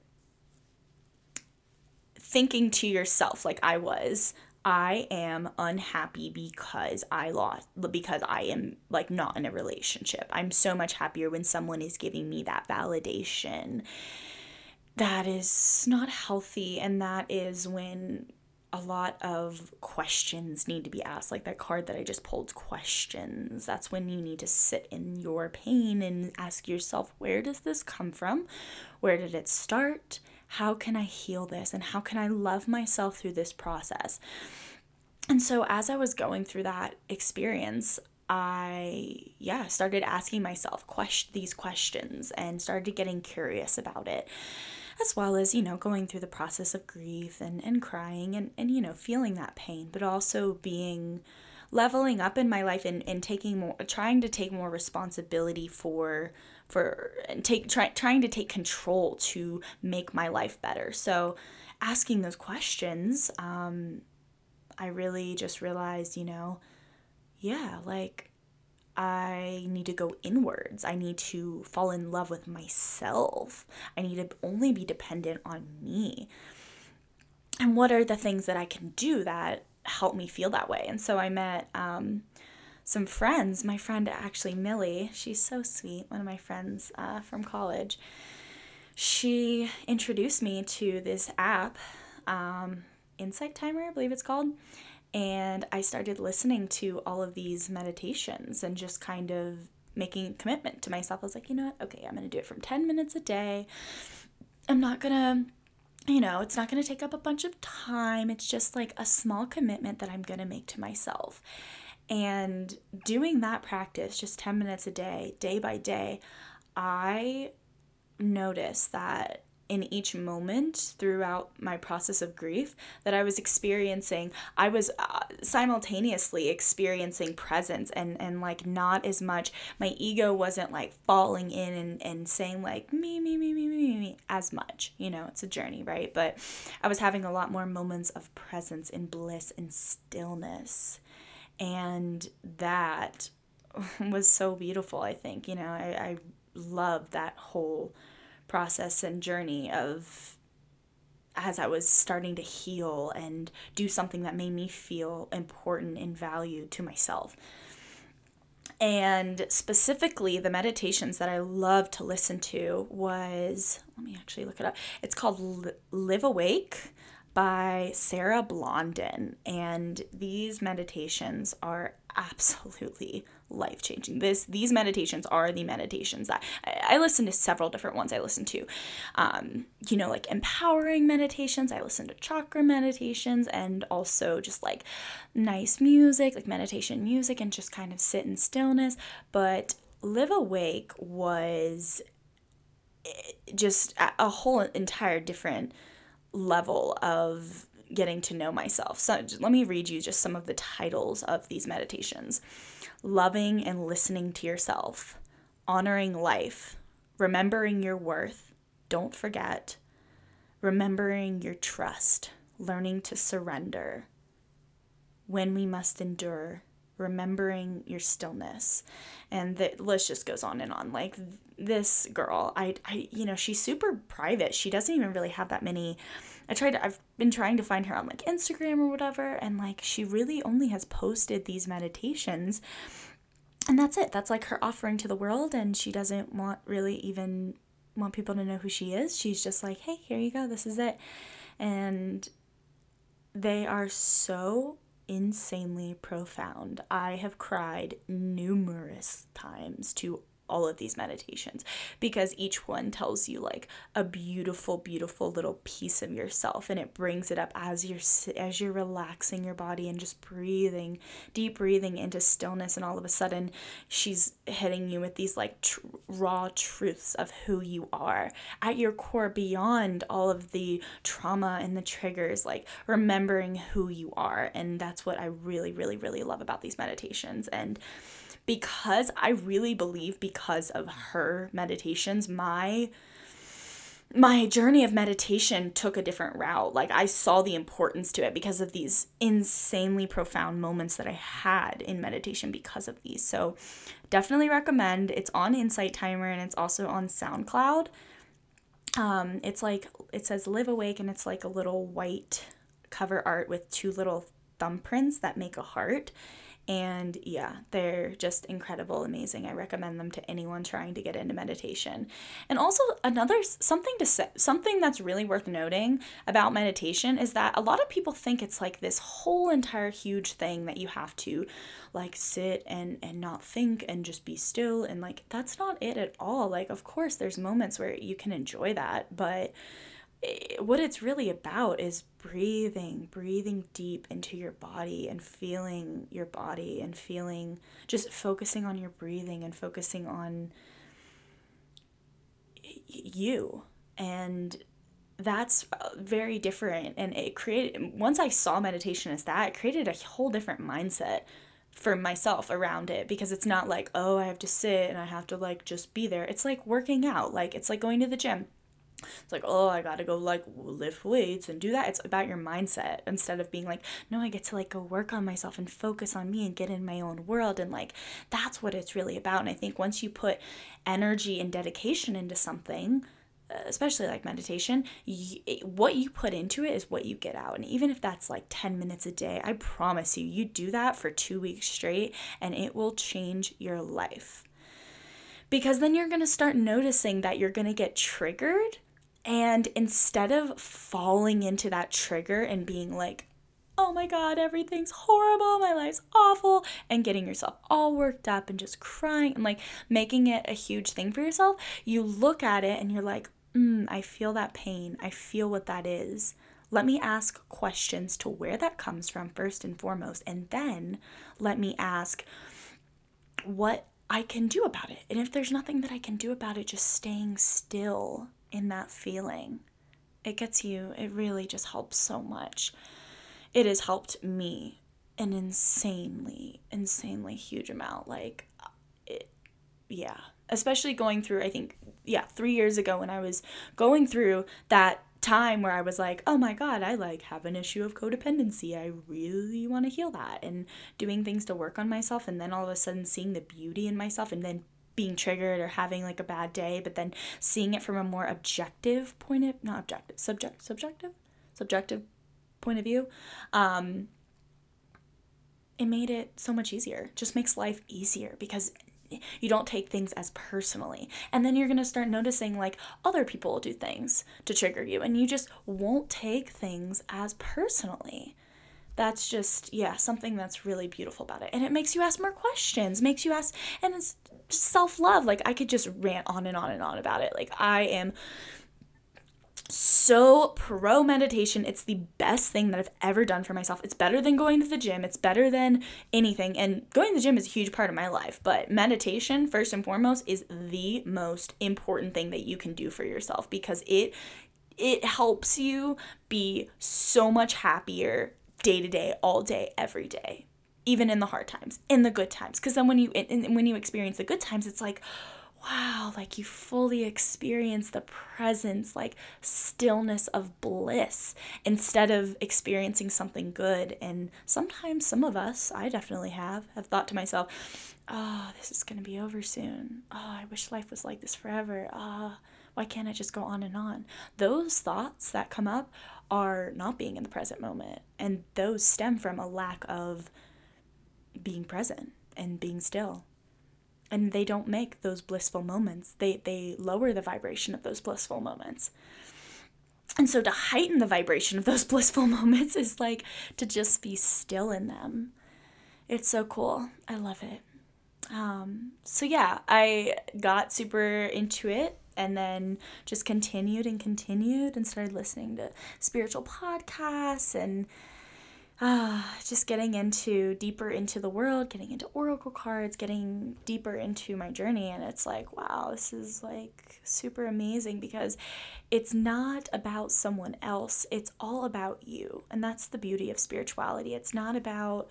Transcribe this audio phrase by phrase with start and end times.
[2.19, 4.34] thinking to yourself like i was
[4.69, 10.28] I am unhappy because I lost because I am like not in a relationship.
[10.32, 13.82] I'm so much happier when someone is giving me that validation
[14.96, 18.26] that is not healthy and that is when
[18.72, 22.55] a lot of questions need to be asked like that card that i just pulled
[22.55, 23.65] questions.
[23.65, 27.82] That's when you need to sit in your pain and ask yourself where does this
[27.82, 28.46] come from?
[29.00, 30.20] Where did it start?
[30.48, 31.72] How can i heal this?
[31.72, 34.20] And how can i love myself through this process?
[35.29, 37.98] And so as i was going through that experience
[38.29, 44.26] I yeah started asking myself question these questions and started getting curious about it
[45.00, 48.50] as well as, you know, going through the process of grief and, and crying and,
[48.56, 51.20] and, you know, feeling that pain, but also being
[51.70, 56.32] leveling up in my life and, and taking more trying to take more responsibility for
[56.69, 60.93] for and take try, trying to take control to make my life better.
[60.93, 61.34] So
[61.81, 64.00] asking those questions um,
[64.79, 66.60] i really just realized you know
[67.38, 68.31] yeah like
[68.96, 70.84] I need to go inwards.
[70.84, 73.67] I need to fall in love with myself.
[73.96, 76.29] I need to only be dependent on me.
[77.60, 80.84] And what are the things that I can do that help me feel that way?
[80.88, 82.22] And so I met um,
[82.84, 83.65] some friends.
[83.65, 87.98] My friend, actually, Millie, she's so sweet, one of my friends uh, from college.
[88.94, 91.76] She introduced me to this app,
[92.26, 92.84] um,
[93.19, 94.48] Insight Timer, I believe it's called
[95.17, 99.56] and I started listening to all of these meditations and just kind of
[99.94, 101.20] making a commitment to myself.
[101.23, 101.85] I was like, you know what?
[101.85, 103.67] Okay, I'm going to do it from 10 minutes a day.
[104.69, 107.58] I'm not going to, you know, it's not going to take up a bunch of
[107.63, 108.29] time.
[108.29, 111.41] It's just like a small commitment that I'm going to make to myself.
[112.11, 116.20] And doing that practice, just 10 minutes a day, day by day,
[116.77, 117.53] I
[118.19, 124.69] noticed that in each moment throughout my process of grief that I was experiencing, I
[124.69, 130.93] was uh, simultaneously experiencing presence and, and like not as much, my ego wasn't like
[131.06, 134.93] falling in and, and saying like me, me, me, me, me, me, as much.
[134.99, 136.13] You know, it's a journey, right?
[136.13, 136.39] But
[136.82, 141.01] I was having a lot more moments of presence and bliss and stillness.
[141.58, 143.31] And that
[144.01, 145.49] was so beautiful, I think.
[145.49, 146.17] You know, I, I
[146.55, 147.93] love that whole
[148.48, 150.36] process and journey of
[151.36, 156.17] as I was starting to heal and do something that made me feel important and
[156.17, 157.36] valued to myself.
[158.81, 164.60] And specifically, the meditations that I love to listen to was let me actually look
[164.60, 164.76] it up.
[165.03, 166.93] It's called Live Awake
[167.32, 169.36] by Sarah Blondin.
[169.44, 174.19] And these meditations are absolutely life changing.
[174.19, 178.12] This these meditations are the meditations that I, I, listen to several different ones.
[178.12, 178.67] I listen to,
[179.15, 181.70] um, you know, like empowering meditations.
[181.70, 184.84] I listen to chakra meditations and also just like
[185.34, 188.96] nice music, like meditation music, and just kind of sit in stillness.
[189.32, 192.03] But Live Awake was
[193.05, 195.72] eh, just a whole entire different
[196.32, 198.98] level of getting to know myself.
[198.98, 202.40] So let me read you just some of the titles of these meditations
[203.02, 205.19] Loving and listening to yourself,
[205.69, 206.76] honoring life,
[207.19, 208.52] remembering your worth,
[208.88, 209.76] don't forget,
[210.60, 214.06] remembering your trust, learning to surrender,
[215.26, 216.62] when we must endure,
[216.98, 218.82] remembering your stillness.
[219.31, 220.90] And the list just goes on and on.
[220.93, 221.16] Like
[221.58, 224.55] this girl, I, I, you know, she's super private.
[224.55, 225.98] She doesn't even really have that many.
[226.48, 229.58] I tried to, I've been trying to find her on like Instagram or whatever, and
[229.58, 232.60] like she really only has posted these meditations.
[233.69, 234.12] And that's it.
[234.12, 237.55] That's like her offering to the world, and she doesn't want really even
[237.96, 239.17] want people to know who she is.
[239.19, 240.98] She's just like, hey, here you go, this is it.
[241.58, 242.29] And
[243.34, 246.81] they are so insanely profound.
[246.91, 251.65] I have cried numerous times to all of these meditations
[252.00, 256.94] because each one tells you like a beautiful beautiful little piece of yourself and it
[256.94, 257.98] brings it up as you're
[258.36, 260.98] as you're relaxing your body and just breathing
[261.34, 263.50] deep breathing into stillness and all of a sudden
[263.88, 268.31] she's hitting you with these like tr- raw truths of who you are.
[268.62, 274.12] At your core beyond all of the trauma and the triggers like remembering who you
[274.17, 277.79] are and that's what I really really really love about these meditations and
[278.46, 282.91] because I really believe because of her meditations, my
[284.15, 286.72] my journey of meditation took a different route.
[286.72, 291.12] Like I saw the importance to it because of these insanely profound moments that I
[291.12, 293.24] had in meditation because of these.
[293.24, 293.56] So
[294.08, 295.10] definitely recommend.
[295.10, 297.88] It's on Insight Timer and it's also on SoundCloud.
[298.96, 302.46] Um, it's like it says "Live Awake" and it's like a little white
[302.91, 304.26] cover art with two little
[304.58, 306.12] thumbprints that make a heart
[306.69, 309.46] and yeah, they're just incredible, amazing.
[309.46, 312.08] I recommend them to anyone trying to get into meditation.
[312.49, 317.56] And also another something to say, something that's really worth noting about meditation is that
[317.56, 321.15] a lot of people think it's like this whole entire huge thing that you have
[321.17, 321.46] to
[321.93, 325.96] like sit and and not think and just be still and like that's not it
[325.96, 326.49] at all.
[326.49, 329.53] Like of course there's moments where you can enjoy that, but
[330.61, 336.81] what it's really about is breathing, breathing deep into your body and feeling your body
[336.81, 340.53] and feeling just focusing on your breathing and focusing on
[342.87, 343.63] you.
[343.99, 344.56] And
[345.19, 346.94] that's uh, very different.
[346.96, 351.20] And it created, once I saw meditation as that, it created a whole different mindset
[351.70, 355.05] for myself around it because it's not like, oh, I have to sit and I
[355.05, 356.25] have to like just be there.
[356.25, 358.46] It's like working out, like it's like going to the gym
[359.03, 361.88] it's like, oh, I gotta go like lift weights and do that.
[361.88, 365.12] It's about your mindset instead of being like, no, I get to like go work
[365.12, 367.60] on myself and focus on me and get in my own world.
[367.60, 367.93] And like,
[368.31, 369.41] that's what it's really about.
[369.41, 370.41] And I think once you put
[370.86, 373.05] energy and dedication into something,
[373.50, 377.55] uh, especially like meditation, you, what you put into it is what you get out.
[377.55, 380.96] And even if that's like 10 minutes a day, I promise you, you do that
[380.96, 384.43] for two weeks straight and it will change your life.
[385.48, 388.79] Because then you're gonna start noticing that you're gonna get triggered
[389.26, 393.26] and instead of falling into that trigger and being like,
[393.76, 398.58] oh my God, everything's horrible, my life's awful, and getting yourself all worked up and
[398.58, 402.80] just crying and like making it a huge thing for yourself, you look at it
[402.80, 404.96] and you're like, mm, I feel that pain.
[405.00, 406.34] I feel what that is.
[406.70, 410.98] Let me ask questions to where that comes from first and foremost, and then
[411.38, 412.24] let me ask
[413.44, 415.00] what I can do about it.
[415.10, 418.91] And if there's nothing that I can do about it, just staying still in that
[418.91, 419.60] feeling,
[420.25, 422.72] it gets you, it really just helps so much.
[423.55, 424.81] It has helped me
[425.19, 428.08] an insanely, insanely huge amount.
[428.08, 428.69] Like, uh,
[429.06, 429.29] it,
[429.89, 430.17] yeah.
[430.48, 433.43] Especially going through, I think, yeah, three years ago when I was
[433.77, 437.56] going through that time where I was like, oh my God, I like have an
[437.56, 438.77] issue of codependency.
[438.77, 440.67] I really want to heal that and
[440.98, 442.29] doing things to work on myself.
[442.29, 444.65] And then all of a sudden seeing the beauty in myself and then
[444.96, 448.24] being triggered or having like a bad day, but then seeing it from a more
[448.24, 451.12] objective point of, not objective, subject, subjective,
[451.55, 452.03] subjective
[452.60, 453.06] point of view.
[453.53, 454.08] Um,
[455.79, 457.10] it made it so much easier.
[457.15, 458.72] Just makes life easier because
[459.41, 461.08] you don't take things as personally.
[461.32, 465.03] And then you're going to start noticing like other people do things to trigger you
[465.03, 468.34] and you just won't take things as personally.
[468.96, 471.50] That's just, yeah, something that's really beautiful about it.
[471.53, 474.17] And it makes you ask more questions, makes you ask, and it's
[474.48, 475.24] self love.
[475.24, 477.32] Like, I could just rant on and on and on about it.
[477.34, 478.15] Like, I am
[479.69, 481.65] so pro meditation.
[481.65, 483.81] It's the best thing that I've ever done for myself.
[483.84, 485.05] It's better than going to the gym.
[485.05, 486.56] It's better than anything.
[486.56, 489.72] And going to the gym is a huge part of my life, but meditation first
[489.72, 494.15] and foremost is the most important thing that you can do for yourself because it
[494.79, 495.96] it helps you
[496.29, 498.34] be so much happier
[498.67, 500.44] day to day, all day, every day.
[500.85, 502.58] Even in the hard times, in the good times.
[502.58, 505.01] Cuz then when you when you experience the good times, it's like
[505.63, 513.53] wow, like you fully experience the presence, like stillness of bliss instead of experiencing something
[513.53, 513.96] good.
[514.01, 518.85] And sometimes some of us, I definitely have, have thought to myself, oh, this is
[518.85, 520.03] going to be over soon.
[520.12, 521.88] Oh, I wish life was like this forever.
[521.92, 524.04] Ah, oh, why can't I just go on and on?
[524.37, 525.90] Those thoughts that come up
[526.30, 528.00] are not being in the present moment.
[528.18, 530.30] And those stem from a lack of
[531.42, 533.24] being present and being still.
[534.10, 536.16] And they don't make those blissful moments.
[536.18, 538.90] They they lower the vibration of those blissful moments.
[540.18, 543.24] And so to heighten the vibration of those blissful moments is like
[543.56, 545.32] to just be still in them.
[546.10, 546.90] It's so cool.
[547.08, 547.62] I love it.
[548.30, 554.87] Um, so yeah i got super into it and then just continued and continued and
[554.87, 557.87] started listening to spiritual podcasts and
[558.79, 564.37] uh, just getting into deeper into the world, getting into oracle cards, getting deeper into
[564.37, 564.90] my journey.
[564.90, 568.37] And it's like, wow, this is like super amazing because
[568.90, 572.44] it's not about someone else, it's all about you.
[572.50, 574.14] And that's the beauty of spirituality.
[574.14, 575.09] It's not about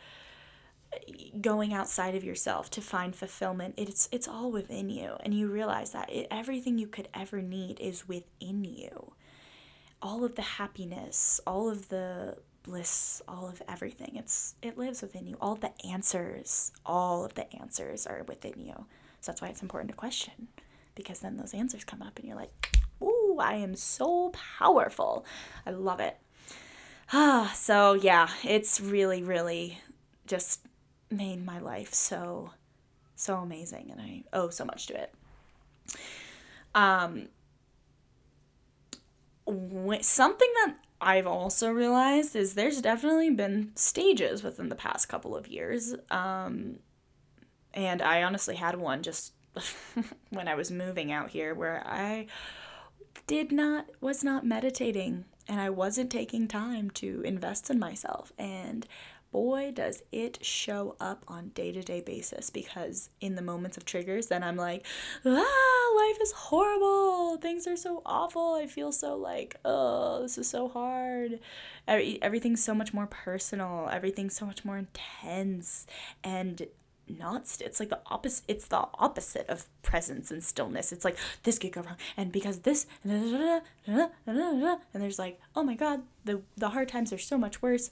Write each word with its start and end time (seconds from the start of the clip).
going 1.41 1.73
outside 1.73 2.15
of 2.15 2.23
yourself 2.23 2.69
to 2.69 2.81
find 2.81 3.15
fulfillment 3.15 3.73
it's 3.77 4.09
it's 4.11 4.27
all 4.27 4.51
within 4.51 4.89
you 4.89 5.15
and 5.21 5.33
you 5.33 5.47
realize 5.47 5.91
that 5.91 6.09
it, 6.11 6.27
everything 6.31 6.77
you 6.77 6.87
could 6.87 7.07
ever 7.13 7.41
need 7.41 7.79
is 7.79 8.07
within 8.07 8.63
you 8.63 9.13
all 10.01 10.23
of 10.23 10.35
the 10.35 10.41
happiness 10.41 11.39
all 11.45 11.69
of 11.69 11.89
the 11.89 12.37
bliss, 12.65 13.21
all 13.27 13.47
of 13.47 13.61
everything. 13.67 14.15
It's 14.15 14.55
it 14.61 14.77
lives 14.77 15.01
within 15.01 15.27
you. 15.27 15.37
All 15.39 15.55
the 15.55 15.71
answers, 15.87 16.71
all 16.85 17.23
of 17.23 17.35
the 17.35 17.53
answers 17.55 18.07
are 18.07 18.23
within 18.27 18.59
you. 18.59 18.73
So 19.21 19.31
that's 19.31 19.41
why 19.41 19.49
it's 19.49 19.61
important 19.61 19.91
to 19.91 19.97
question 19.97 20.47
because 20.95 21.19
then 21.19 21.37
those 21.37 21.53
answers 21.53 21.83
come 21.83 22.01
up 22.01 22.17
and 22.17 22.27
you're 22.27 22.37
like, 22.37 22.77
"Ooh, 23.01 23.37
I 23.39 23.55
am 23.55 23.75
so 23.75 24.31
powerful." 24.59 25.25
I 25.65 25.71
love 25.71 25.99
it. 25.99 26.17
Ah, 27.13 27.51
so 27.55 27.93
yeah, 27.93 28.29
it's 28.43 28.81
really 28.81 29.21
really 29.23 29.79
just 30.25 30.61
made 31.09 31.45
my 31.45 31.59
life 31.59 31.93
so 31.93 32.51
so 33.15 33.37
amazing 33.37 33.89
and 33.91 34.01
I 34.01 34.23
owe 34.33 34.49
so 34.49 34.65
much 34.65 34.87
to 34.87 35.01
it. 35.01 35.13
Um 36.73 37.29
something 40.01 40.49
that 40.65 40.75
I've 41.01 41.27
also 41.27 41.69
realized 41.69 42.35
is 42.35 42.53
there's 42.53 42.81
definitely 42.81 43.29
been 43.29 43.71
stages 43.75 44.43
within 44.43 44.69
the 44.69 44.75
past 44.75 45.09
couple 45.09 45.35
of 45.35 45.47
years. 45.47 45.93
Um, 46.09 46.79
and 47.73 48.01
I 48.01 48.23
honestly 48.23 48.55
had 48.55 48.77
one 48.77 49.03
just 49.03 49.33
when 50.29 50.47
I 50.47 50.55
was 50.55 50.71
moving 50.71 51.11
out 51.11 51.29
here 51.29 51.53
where 51.53 51.83
I 51.85 52.27
did 53.27 53.51
not, 53.51 53.87
was 54.01 54.23
not 54.23 54.45
meditating 54.45 55.25
and 55.47 55.59
I 55.59 55.69
wasn't 55.69 56.11
taking 56.11 56.47
time 56.47 56.89
to 56.91 57.21
invest 57.21 57.69
in 57.69 57.77
myself. 57.77 58.31
And 58.37 58.87
boy, 59.35 59.69
does 59.69 60.01
it 60.13 60.37
show 60.45 60.95
up 60.97 61.25
on 61.27 61.49
day-to-day 61.49 61.99
basis 61.99 62.49
because 62.49 63.09
in 63.19 63.35
the 63.35 63.41
moments 63.41 63.75
of 63.75 63.83
triggers, 63.83 64.27
then 64.27 64.41
I'm 64.41 64.55
like, 64.55 64.85
ah, 65.25 65.93
life 65.97 66.17
is 66.21 66.31
horrible. 66.31 67.35
Things 67.35 67.67
are 67.67 67.75
so 67.75 68.01
awful. 68.05 68.53
I 68.53 68.65
feel 68.65 68.93
so 68.93 69.17
like, 69.17 69.57
oh, 69.65 70.21
this 70.21 70.37
is 70.37 70.49
so 70.49 70.69
hard. 70.69 71.41
Every, 71.85 72.17
everything's 72.21 72.63
so 72.63 72.73
much 72.73 72.93
more 72.93 73.07
personal. 73.07 73.89
Everything's 73.91 74.37
so 74.37 74.45
much 74.45 74.63
more 74.63 74.77
intense 74.77 75.85
and 76.23 76.67
not 77.09 77.45
st- 77.45 77.67
it's 77.67 77.81
like 77.81 77.89
the 77.89 77.99
opposite 78.07 78.45
it's 78.47 78.65
the 78.69 78.83
opposite 78.95 79.47
of 79.47 79.67
presence 79.83 80.31
and 80.31 80.43
stillness 80.43 80.91
it's 80.91 81.05
like 81.05 81.15
this 81.43 81.59
could 81.59 81.71
go 81.71 81.81
wrong 81.81 81.97
and 82.17 82.31
because 82.31 82.61
this 82.61 82.87
and 83.05 83.61
there's 84.93 85.19
like 85.19 85.39
oh 85.55 85.61
my 85.61 85.75
god 85.75 86.01
the 86.23 86.41
the 86.57 86.69
hard 86.69 86.89
times 86.89 87.13
are 87.13 87.19
so 87.19 87.37
much 87.37 87.61
worse 87.61 87.91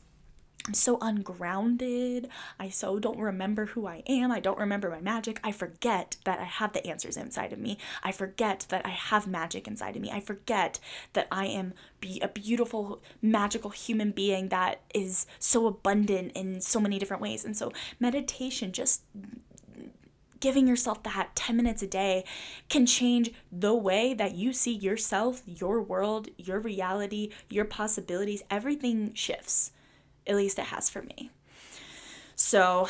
I'm 0.65 0.73
so 0.73 0.97
ungrounded. 1.01 2.29
I 2.57 2.69
so 2.69 2.97
don't 2.97 3.19
remember 3.19 3.65
who 3.65 3.85
I 3.85 4.01
am. 4.07 4.31
I 4.31 4.39
don't 4.39 4.57
remember 4.57 4.89
my 4.89 5.01
magic. 5.01 5.41
I 5.43 5.51
forget 5.51 6.15
that 6.23 6.39
I 6.39 6.45
have 6.45 6.71
the 6.71 6.87
answers 6.87 7.17
inside 7.17 7.51
of 7.51 7.59
me. 7.59 7.77
I 8.01 8.13
forget 8.13 8.65
that 8.69 8.85
I 8.85 8.91
have 8.91 9.27
magic 9.27 9.67
inside 9.67 9.97
of 9.97 10.01
me. 10.01 10.09
I 10.09 10.21
forget 10.21 10.79
that 11.13 11.27
I 11.29 11.47
am 11.47 11.73
be 11.99 12.21
a 12.21 12.29
beautiful, 12.29 13.01
magical 13.21 13.71
human 13.71 14.11
being 14.11 14.49
that 14.49 14.81
is 14.95 15.25
so 15.37 15.67
abundant 15.67 16.31
in 16.33 16.61
so 16.61 16.79
many 16.79 16.97
different 16.97 17.21
ways. 17.21 17.43
And 17.43 17.57
so 17.57 17.73
meditation 17.99 18.71
just 18.71 19.01
giving 20.39 20.65
yourself 20.65 21.03
that 21.03 21.35
10 21.35 21.57
minutes 21.57 21.81
a 21.81 21.87
day 21.87 22.23
can 22.69 22.85
change 22.85 23.31
the 23.51 23.73
way 23.73 24.13
that 24.13 24.35
you 24.35 24.53
see 24.53 24.73
yourself, 24.73 25.41
your 25.45 25.81
world, 25.81 26.29
your 26.37 26.59
reality, 26.59 27.31
your 27.49 27.65
possibilities. 27.65 28.43
Everything 28.49 29.13
shifts 29.13 29.71
At 30.25 30.35
least 30.35 30.59
it 30.59 30.65
has 30.65 30.89
for 30.89 31.01
me. 31.01 31.31
So, 32.35 32.87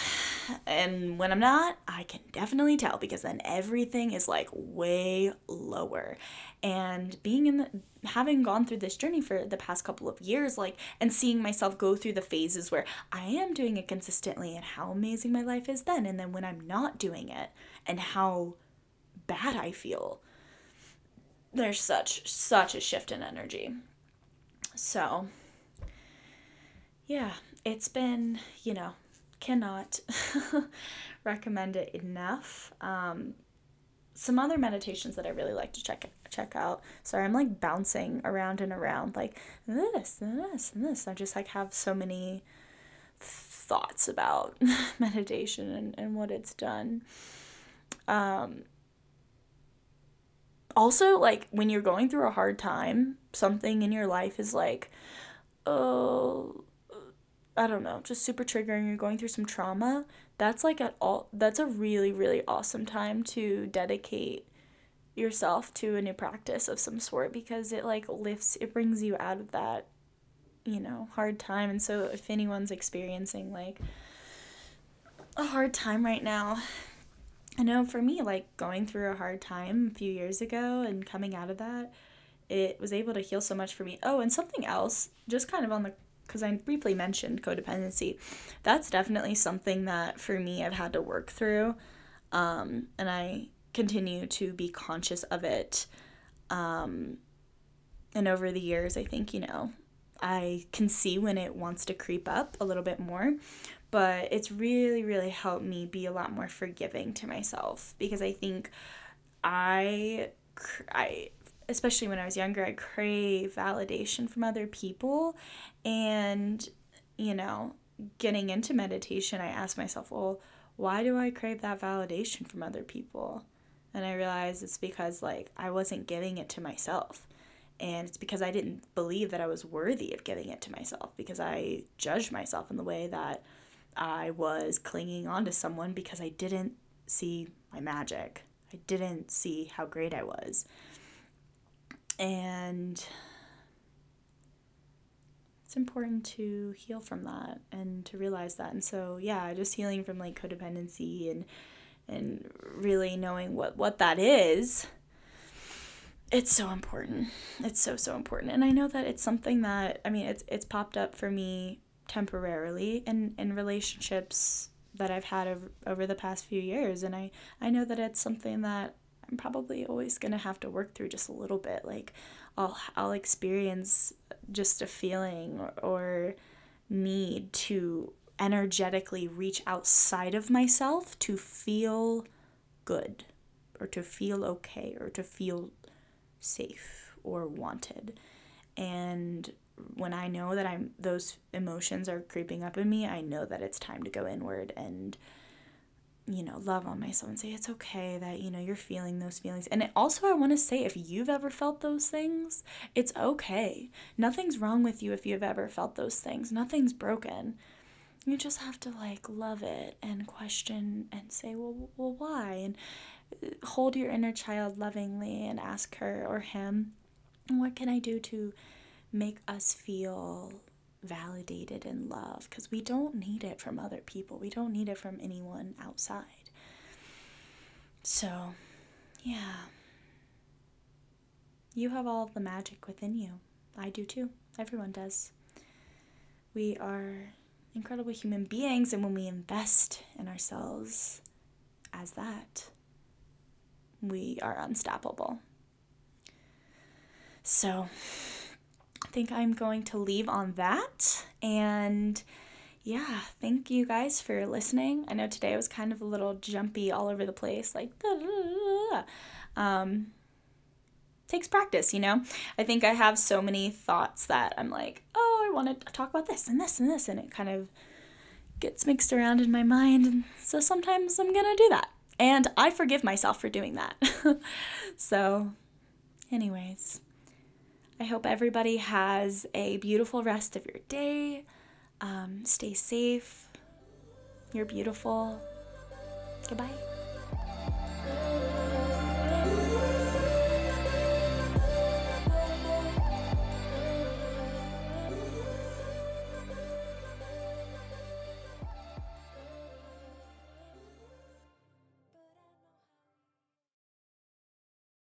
and 0.65 1.19
when 1.19 1.31
I'm 1.31 1.39
not, 1.39 1.77
I 1.87 2.03
can 2.03 2.21
definitely 2.31 2.77
tell 2.77 2.97
because 2.97 3.23
then 3.23 3.41
everything 3.43 4.13
is 4.13 4.27
like 4.27 4.47
way 4.53 5.33
lower. 5.47 6.17
And 6.61 7.21
being 7.23 7.47
in 7.47 7.57
the, 7.57 7.69
having 8.05 8.41
gone 8.41 8.65
through 8.65 8.77
this 8.77 8.95
journey 8.95 9.19
for 9.19 9.43
the 9.43 9.57
past 9.57 9.83
couple 9.83 10.07
of 10.07 10.21
years, 10.21 10.57
like, 10.57 10.77
and 10.99 11.11
seeing 11.11 11.41
myself 11.41 11.77
go 11.77 11.95
through 11.95 12.13
the 12.13 12.21
phases 12.21 12.71
where 12.71 12.85
I 13.11 13.25
am 13.25 13.53
doing 13.53 13.75
it 13.75 13.87
consistently 13.87 14.55
and 14.55 14.63
how 14.63 14.91
amazing 14.91 15.33
my 15.33 15.41
life 15.41 15.67
is 15.67 15.83
then. 15.83 16.05
And 16.05 16.17
then 16.17 16.31
when 16.31 16.45
I'm 16.45 16.65
not 16.65 16.97
doing 16.97 17.27
it 17.27 17.49
and 17.85 17.99
how 17.99 18.55
bad 19.27 19.57
I 19.57 19.71
feel, 19.71 20.21
there's 21.53 21.81
such, 21.81 22.27
such 22.29 22.75
a 22.75 22.79
shift 22.79 23.11
in 23.11 23.21
energy. 23.21 23.73
So, 24.73 25.27
yeah, 27.07 27.31
it's 27.65 27.87
been, 27.87 28.39
you 28.63 28.73
know, 28.73 28.91
cannot 29.39 29.99
recommend 31.23 31.75
it 31.75 31.93
enough. 31.93 32.73
Um, 32.81 33.33
some 34.13 34.39
other 34.39 34.57
meditations 34.57 35.15
that 35.15 35.25
I 35.25 35.29
really 35.29 35.53
like 35.53 35.73
to 35.73 35.83
check 35.83 36.09
check 36.29 36.55
out. 36.55 36.81
Sorry, 37.03 37.25
I'm 37.25 37.33
like 37.33 37.59
bouncing 37.59 38.21
around 38.23 38.61
and 38.61 38.71
around 38.71 39.15
like 39.15 39.39
this 39.67 40.21
and 40.21 40.39
this 40.39 40.71
and 40.73 40.85
this. 40.85 41.07
I 41.07 41.13
just 41.13 41.35
like 41.35 41.49
have 41.49 41.73
so 41.73 41.93
many 41.93 42.43
thoughts 43.19 44.07
about 44.07 44.57
meditation 44.99 45.71
and, 45.71 45.95
and 45.97 46.15
what 46.15 46.31
it's 46.31 46.53
done. 46.53 47.01
Um 48.07 48.63
also 50.75 51.19
like 51.19 51.47
when 51.51 51.69
you're 51.69 51.81
going 51.81 52.09
through 52.09 52.27
a 52.27 52.31
hard 52.31 52.57
time, 52.57 53.17
something 53.33 53.81
in 53.81 53.91
your 53.91 54.07
life 54.07 54.39
is 54.39 54.53
like, 54.53 54.89
oh 55.65 56.63
I 57.55 57.67
don't 57.67 57.83
know, 57.83 58.01
just 58.03 58.23
super 58.23 58.43
triggering, 58.43 58.87
you're 58.87 58.97
going 58.97 59.17
through 59.17 59.27
some 59.27 59.45
trauma, 59.45 60.05
that's 60.37 60.63
like 60.63 60.81
at 60.81 60.95
all 60.99 61.27
that's 61.31 61.59
a 61.59 61.65
really 61.65 62.11
really 62.11 62.43
awesome 62.47 62.85
time 62.85 63.23
to 63.23 63.67
dedicate 63.67 64.47
yourself 65.15 65.73
to 65.73 65.95
a 65.95 66.01
new 66.01 66.13
practice 66.13 66.67
of 66.67 66.79
some 66.79 66.99
sort 66.99 67.31
because 67.31 67.71
it 67.71 67.85
like 67.85 68.05
lifts 68.09 68.57
it 68.59 68.73
brings 68.73 69.03
you 69.03 69.15
out 69.19 69.39
of 69.39 69.51
that 69.51 69.85
you 70.65 70.79
know 70.79 71.07
hard 71.13 71.37
time 71.37 71.69
and 71.69 71.81
so 71.81 72.05
if 72.05 72.29
anyone's 72.29 72.71
experiencing 72.71 73.51
like 73.53 73.79
a 75.37 75.45
hard 75.45 75.73
time 75.73 76.05
right 76.05 76.23
now 76.23 76.57
I 77.59 77.63
know 77.63 77.85
for 77.85 78.01
me 78.01 78.21
like 78.23 78.57
going 78.57 78.87
through 78.87 79.11
a 79.11 79.15
hard 79.15 79.39
time 79.39 79.91
a 79.93 79.97
few 79.97 80.11
years 80.11 80.41
ago 80.41 80.81
and 80.81 81.05
coming 81.05 81.35
out 81.35 81.51
of 81.51 81.57
that 81.59 81.93
it 82.49 82.79
was 82.79 82.91
able 82.91 83.13
to 83.13 83.19
heal 83.19 83.41
so 83.41 83.55
much 83.55 83.73
for 83.73 83.83
me. 83.83 83.97
Oh, 84.03 84.19
and 84.19 84.31
something 84.31 84.65
else, 84.65 85.09
just 85.27 85.51
kind 85.51 85.65
of 85.65 85.71
on 85.71 85.83
the 85.83 85.93
because 86.25 86.43
I 86.43 86.51
briefly 86.51 86.93
mentioned 86.93 87.43
codependency, 87.43 88.17
that's 88.63 88.89
definitely 88.89 89.35
something 89.35 89.85
that 89.85 90.19
for 90.19 90.39
me 90.39 90.63
I've 90.63 90.73
had 90.73 90.93
to 90.93 91.01
work 91.01 91.31
through. 91.31 91.75
Um, 92.31 92.87
and 92.97 93.09
I 93.09 93.47
continue 93.73 94.25
to 94.27 94.53
be 94.53 94.69
conscious 94.69 95.23
of 95.23 95.43
it. 95.43 95.85
Um, 96.49 97.17
and 98.15 98.27
over 98.27 98.51
the 98.51 98.59
years, 98.59 98.97
I 98.97 99.03
think, 99.03 99.33
you 99.33 99.41
know, 99.41 99.71
I 100.21 100.65
can 100.71 100.89
see 100.89 101.17
when 101.17 101.37
it 101.37 101.55
wants 101.55 101.85
to 101.85 101.93
creep 101.93 102.29
up 102.29 102.57
a 102.59 102.65
little 102.65 102.83
bit 102.83 102.99
more. 102.99 103.33
But 103.91 104.29
it's 104.31 104.51
really, 104.51 105.03
really 105.03 105.29
helped 105.29 105.63
me 105.63 105.85
be 105.85 106.05
a 106.05 106.11
lot 106.11 106.31
more 106.31 106.47
forgiving 106.47 107.13
to 107.15 107.27
myself 107.27 107.93
because 107.99 108.23
I 108.23 108.31
think 108.31 108.71
I, 109.43 110.29
I 110.91 111.29
especially 111.69 112.07
when 112.07 112.19
I 112.19 112.25
was 112.25 112.37
younger, 112.37 112.65
I 112.65 112.73
crave 112.73 113.53
validation 113.55 114.29
from 114.29 114.43
other 114.43 114.67
people. 114.67 115.35
And, 115.85 116.67
you 117.17 117.33
know, 117.33 117.75
getting 118.17 118.49
into 118.49 118.73
meditation, 118.73 119.41
I 119.41 119.47
asked 119.47 119.77
myself, 119.77 120.11
well, 120.11 120.39
why 120.75 121.03
do 121.03 121.17
I 121.17 121.29
crave 121.29 121.61
that 121.61 121.81
validation 121.81 122.47
from 122.47 122.63
other 122.63 122.83
people? 122.83 123.43
And 123.93 124.05
I 124.05 124.13
realized 124.15 124.63
it's 124.63 124.77
because, 124.77 125.21
like, 125.21 125.51
I 125.55 125.69
wasn't 125.69 126.07
giving 126.07 126.37
it 126.37 126.49
to 126.49 126.61
myself. 126.61 127.27
And 127.79 128.07
it's 128.07 128.17
because 128.17 128.41
I 128.41 128.51
didn't 128.51 128.83
believe 128.95 129.29
that 129.31 129.41
I 129.41 129.47
was 129.47 129.65
worthy 129.65 130.13
of 130.13 130.23
giving 130.23 130.49
it 130.49 130.61
to 130.61 130.71
myself 130.71 131.11
because 131.17 131.39
I 131.39 131.83
judged 131.97 132.31
myself 132.31 132.71
in 132.71 132.77
the 132.77 132.83
way 132.83 133.07
that 133.07 133.43
I 133.95 134.31
was 134.31 134.79
clinging 134.79 135.27
on 135.27 135.45
to 135.45 135.51
someone 135.51 135.93
because 135.93 136.21
I 136.21 136.29
didn't 136.29 136.73
see 137.07 137.49
my 137.71 137.79
magic. 137.79 138.43
I 138.71 138.79
didn't 138.87 139.31
see 139.31 139.65
how 139.65 139.85
great 139.85 140.13
I 140.13 140.23
was 140.23 140.65
and 142.19 143.03
it's 145.73 145.77
important 145.79 146.23
to 146.23 146.71
heal 146.77 146.99
from 146.99 147.23
that 147.23 147.59
and 147.71 148.05
to 148.05 148.15
realize 148.15 148.55
that. 148.55 148.73
And 148.73 148.83
so 148.83 149.17
yeah 149.19 149.51
just 149.55 149.73
healing 149.73 150.03
from 150.03 150.19
like 150.19 150.39
codependency 150.39 151.31
and 151.31 151.45
and 152.07 152.51
really 152.75 153.17
knowing 153.17 153.55
what 153.55 153.75
what 153.75 153.97
that 153.97 154.19
is 154.19 154.85
it's 156.31 156.51
so 156.55 156.69
important. 156.69 157.29
It's 157.59 157.81
so 157.81 157.95
so 157.95 158.15
important. 158.15 158.51
And 158.51 158.63
i 158.63 158.69
know 158.69 158.87
that 158.87 159.07
it's 159.07 159.23
something 159.23 159.61
that 159.61 159.99
i 160.05 160.11
mean 160.11 160.27
it's 160.27 160.43
it's 160.47 160.63
popped 160.65 160.95
up 160.95 161.15
for 161.15 161.31
me 161.31 161.79
temporarily 162.07 162.97
in 163.07 163.33
in 163.39 163.55
relationships 163.55 164.69
that 164.93 165.09
i've 165.09 165.23
had 165.23 165.47
over, 165.47 165.71
over 165.87 166.05
the 166.05 166.13
past 166.13 166.45
few 166.45 166.61
years. 166.61 167.01
And 167.01 167.15
i 167.15 167.31
i 167.59 167.71
know 167.71 167.83
that 167.83 167.97
it's 167.97 168.21
something 168.21 168.61
that 168.61 168.95
I'm 169.29 169.37
probably 169.37 169.85
always 169.85 170.19
going 170.19 170.33
to 170.33 170.37
have 170.37 170.59
to 170.59 170.69
work 170.69 170.93
through 170.93 171.09
just 171.09 171.29
a 171.29 171.31
little 171.31 171.57
bit. 171.57 171.85
Like 171.85 172.13
I'll 172.57 172.77
I'll 172.95 173.13
experience 173.13 174.13
just 174.51 174.81
a 174.81 174.87
feeling 174.87 175.59
or, 175.81 176.35
need 176.89 177.51
to 177.53 178.13
energetically 178.39 179.27
reach 179.27 179.61
outside 179.65 180.35
of 180.35 180.49
myself 180.49 181.17
to 181.19 181.37
feel 181.37 182.25
good 182.85 183.25
or 183.79 183.87
to 183.87 184.03
feel 184.03 184.43
okay 184.43 184.95
or 184.99 185.09
to 185.09 185.23
feel 185.23 185.69
safe 186.39 187.15
or 187.23 187.47
wanted. 187.47 188.19
And 188.77 189.51
when 189.95 190.13
I 190.13 190.27
know 190.27 190.55
that 190.55 190.65
I'm 190.65 190.91
those 190.99 191.37
emotions 191.53 192.07
are 192.07 192.21
creeping 192.21 192.63
up 192.63 192.77
in 192.77 192.89
me, 192.89 193.07
I 193.07 193.21
know 193.21 193.45
that 193.45 193.61
it's 193.61 193.79
time 193.79 194.03
to 194.03 194.09
go 194.09 194.27
inward 194.27 194.73
and 194.75 195.17
you 196.25 196.43
know, 196.43 196.57
love 196.57 196.87
on 196.87 196.99
myself 196.99 197.29
and 197.29 197.39
say 197.39 197.49
it's 197.49 197.69
okay 197.69 198.17
that, 198.17 198.39
you 198.39 198.49
know, 198.49 198.59
you're 198.59 198.75
feeling 198.75 199.19
those 199.19 199.39
feelings. 199.39 199.67
And 199.67 199.89
also, 199.95 200.27
I 200.27 200.33
want 200.33 200.53
to 200.53 200.57
say 200.57 200.83
if 200.83 200.95
you've 200.95 201.29
ever 201.29 201.49
felt 201.49 201.81
those 201.81 202.07
things, 202.07 202.63
it's 202.95 203.13
okay. 203.17 203.89
Nothing's 204.17 204.57
wrong 204.57 204.83
with 204.83 205.03
you 205.03 205.11
if 205.11 205.25
you've 205.25 205.43
ever 205.43 205.67
felt 205.67 205.95
those 205.95 206.19
things, 206.19 206.51
nothing's 206.51 206.93
broken. 206.93 207.55
You 208.25 208.37
just 208.37 208.59
have 208.59 208.79
to 208.81 208.89
like 208.89 209.27
love 209.27 209.63
it 209.63 209.97
and 210.01 210.25
question 210.25 211.07
and 211.11 211.31
say, 211.33 211.55
well, 211.55 211.89
well, 211.97 212.13
why? 212.13 212.53
And 212.53 212.77
uh, 213.43 213.65
hold 213.65 213.97
your 213.97 214.09
inner 214.09 214.31
child 214.31 214.77
lovingly 214.77 215.45
and 215.45 215.59
ask 215.59 215.97
her 215.97 216.25
or 216.25 216.39
him, 216.39 216.93
what 217.49 217.75
can 217.75 217.89
I 217.89 217.99
do 217.99 218.19
to 218.21 218.53
make 219.11 219.39
us 219.45 219.73
feel 219.73 220.53
validated 221.03 221.85
and 221.85 222.09
love 222.09 222.47
because 222.49 222.71
we 222.71 222.81
don't 222.81 223.15
need 223.15 223.43
it 223.43 223.59
from 223.59 223.79
other 223.79 224.01
people. 224.05 224.37
We 224.39 224.49
don't 224.49 224.71
need 224.71 224.89
it 224.89 224.97
from 224.97 225.19
anyone 225.21 225.75
outside. 225.81 226.49
So, 228.03 228.53
yeah. 229.21 229.65
You 231.75 231.89
have 231.89 232.07
all 232.07 232.29
the 232.33 232.39
magic 232.39 232.87
within 232.87 233.15
you. 233.15 233.39
I 233.77 233.89
do 233.89 234.05
too. 234.05 234.29
Everyone 234.57 234.91
does. 234.91 235.31
We 236.53 236.77
are 236.77 237.33
incredible 237.73 238.11
human 238.11 238.45
beings, 238.45 238.93
and 238.93 239.03
when 239.03 239.15
we 239.15 239.27
invest 239.27 240.03
in 240.19 240.27
ourselves 240.27 241.21
as 241.91 242.11
that, 242.11 242.65
we 244.01 244.37
are 244.41 244.57
unstoppable. 244.59 245.39
So, 247.41 247.89
think 249.13 249.31
I'm 249.31 249.53
going 249.53 249.83
to 249.83 249.97
leave 249.97 250.27
on 250.27 250.53
that. 250.53 251.25
And 251.41 252.21
yeah, 252.83 253.21
thank 253.39 253.69
you 253.69 253.85
guys 253.85 254.19
for 254.19 254.45
listening. 254.45 255.05
I 255.07 255.13
know 255.13 255.27
today 255.27 255.55
was 255.55 255.67
kind 255.67 255.93
of 255.93 256.01
a 256.01 256.05
little 256.05 256.33
jumpy 256.33 256.91
all 256.91 257.07
over 257.07 257.25
the 257.25 257.31
place, 257.31 257.73
like, 257.75 257.91
um, 259.55 260.07
takes 261.27 261.47
practice, 261.47 261.93
you 261.93 261.99
know? 261.99 262.23
I 262.57 262.63
think 262.63 262.83
I 262.83 262.93
have 262.93 263.17
so 263.17 263.41
many 263.41 263.69
thoughts 263.69 264.25
that 264.25 264.53
I'm 264.57 264.69
like, 264.69 265.03
oh, 265.15 265.47
I 265.47 265.53
want 265.53 265.79
to 265.79 265.93
talk 265.93 266.09
about 266.09 266.25
this 266.25 266.47
and 266.47 266.59
this 266.59 266.79
and 266.79 266.89
this, 266.89 267.07
and 267.07 267.19
it 267.19 267.31
kind 267.31 267.49
of 267.49 267.69
gets 268.59 268.85
mixed 268.85 269.13
around 269.13 269.41
in 269.41 269.51
my 269.51 269.63
mind. 269.63 270.05
And 270.05 270.23
so 270.39 270.59
sometimes 270.59 271.19
I'm 271.19 271.31
going 271.31 271.45
to 271.45 271.63
do 271.63 271.69
that. 271.69 271.89
And 272.19 272.47
I 272.57 272.69
forgive 272.69 273.03
myself 273.03 273.39
for 273.39 273.49
doing 273.49 273.75
that. 273.75 273.95
so, 274.97 275.53
anyways. 276.31 277.01
I 278.03 278.05
hope 278.05 278.25
everybody 278.25 278.75
has 278.75 279.45
a 279.53 279.77
beautiful 279.77 280.23
rest 280.23 280.57
of 280.57 280.65
your 280.65 280.81
day. 280.89 281.45
Um, 282.01 282.41
stay 282.43 282.73
safe. 282.73 283.47
You're 284.51 284.65
beautiful. 284.65 285.41
Goodbye. 286.49 286.67